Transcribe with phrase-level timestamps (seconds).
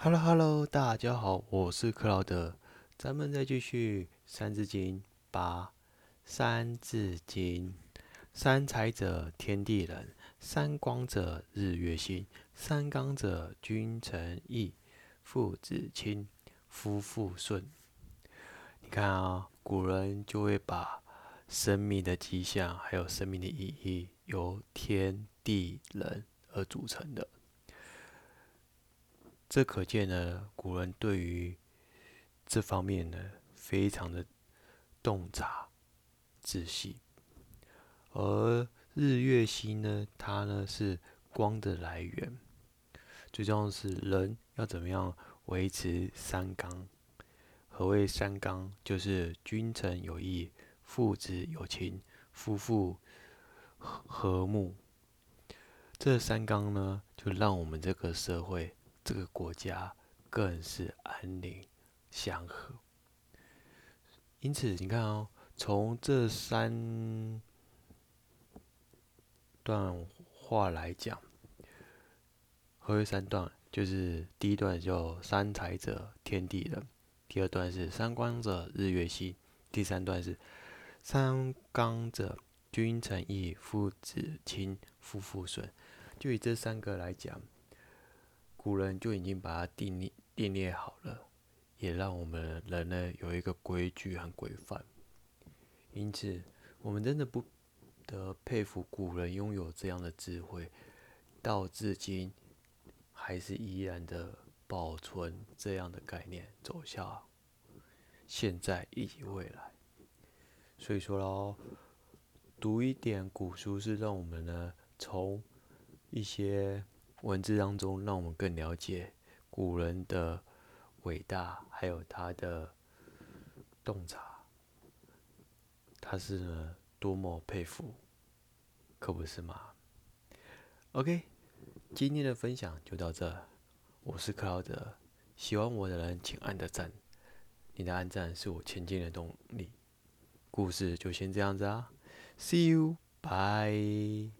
[0.00, 2.56] Hello Hello，大家好，我是克劳德，
[2.96, 5.00] 咱们再继续《三字经》
[5.32, 5.64] 八，
[6.24, 7.70] 《三字经》：
[8.32, 10.04] 三才者，天地人；
[10.38, 14.72] 三光者，日月星；三纲者，君臣义，
[15.24, 16.28] 父子亲，
[16.68, 17.68] 夫妇顺。
[18.80, 21.02] 你看啊，古人就会把
[21.48, 27.28] 生命的迹象，还有生命的意义，由天地人而组成的。
[29.48, 31.56] 这可见呢，古人对于
[32.44, 33.18] 这方面呢，
[33.56, 34.26] 非常的
[35.02, 35.68] 洞察
[36.42, 36.98] 仔细。
[38.12, 42.38] 而日月星呢，它呢是光的来源，
[43.32, 45.16] 最重要的是人要怎么样
[45.46, 46.86] 维持三纲？
[47.68, 48.70] 何谓三纲？
[48.84, 50.52] 就是君臣有义，
[50.82, 52.02] 父子有情，
[52.32, 52.98] 夫妇
[53.78, 54.74] 和睦。
[55.96, 58.74] 这三纲呢，就让我们这个社会。
[59.08, 59.90] 这个国家
[60.28, 61.66] 更是安宁
[62.10, 62.74] 祥和，
[64.40, 67.40] 因此你看哦，从这三
[69.62, 71.18] 段话来讲，
[72.78, 73.50] 何为三段？
[73.72, 76.82] 就是第一段叫三才者，天地人；
[77.28, 79.32] 第二段是三光者，日月星；
[79.72, 80.38] 第三段是
[81.02, 82.36] 三纲者，
[82.70, 85.72] 君臣义，父子亲，夫妇顺。
[86.18, 87.40] 就以这三个来讲。
[88.60, 91.28] 古人就已经把它定立、定列好了，
[91.78, 94.84] 也让我们人呢有一个规矩和规范。
[95.92, 96.42] 因此，
[96.80, 97.42] 我们真的不
[98.04, 100.70] 得佩服古人拥有这样的智慧，
[101.40, 102.32] 到至今
[103.12, 104.36] 还是依然的
[104.66, 107.22] 保存这样的概念，走向
[108.26, 109.72] 现在以及未来。
[110.76, 111.56] 所以说喽，
[112.58, 115.40] 读一点古书是让我们呢从
[116.10, 116.84] 一些。
[117.22, 119.12] 文字当中，让我们更了解
[119.50, 120.42] 古人的
[121.02, 122.72] 伟大，还有他的
[123.84, 124.20] 洞察，
[126.00, 127.92] 他是呢多么佩服，
[128.98, 129.72] 可不是吗
[130.92, 131.22] ？OK，
[131.94, 133.46] 今天的分享就到这，
[134.04, 134.94] 我是克劳德，
[135.36, 136.92] 喜欢我的人请按个赞，
[137.74, 139.72] 你的按赞是我前进的动力。
[140.50, 141.90] 故事就先这样子啊
[142.38, 144.37] ，See you，bye。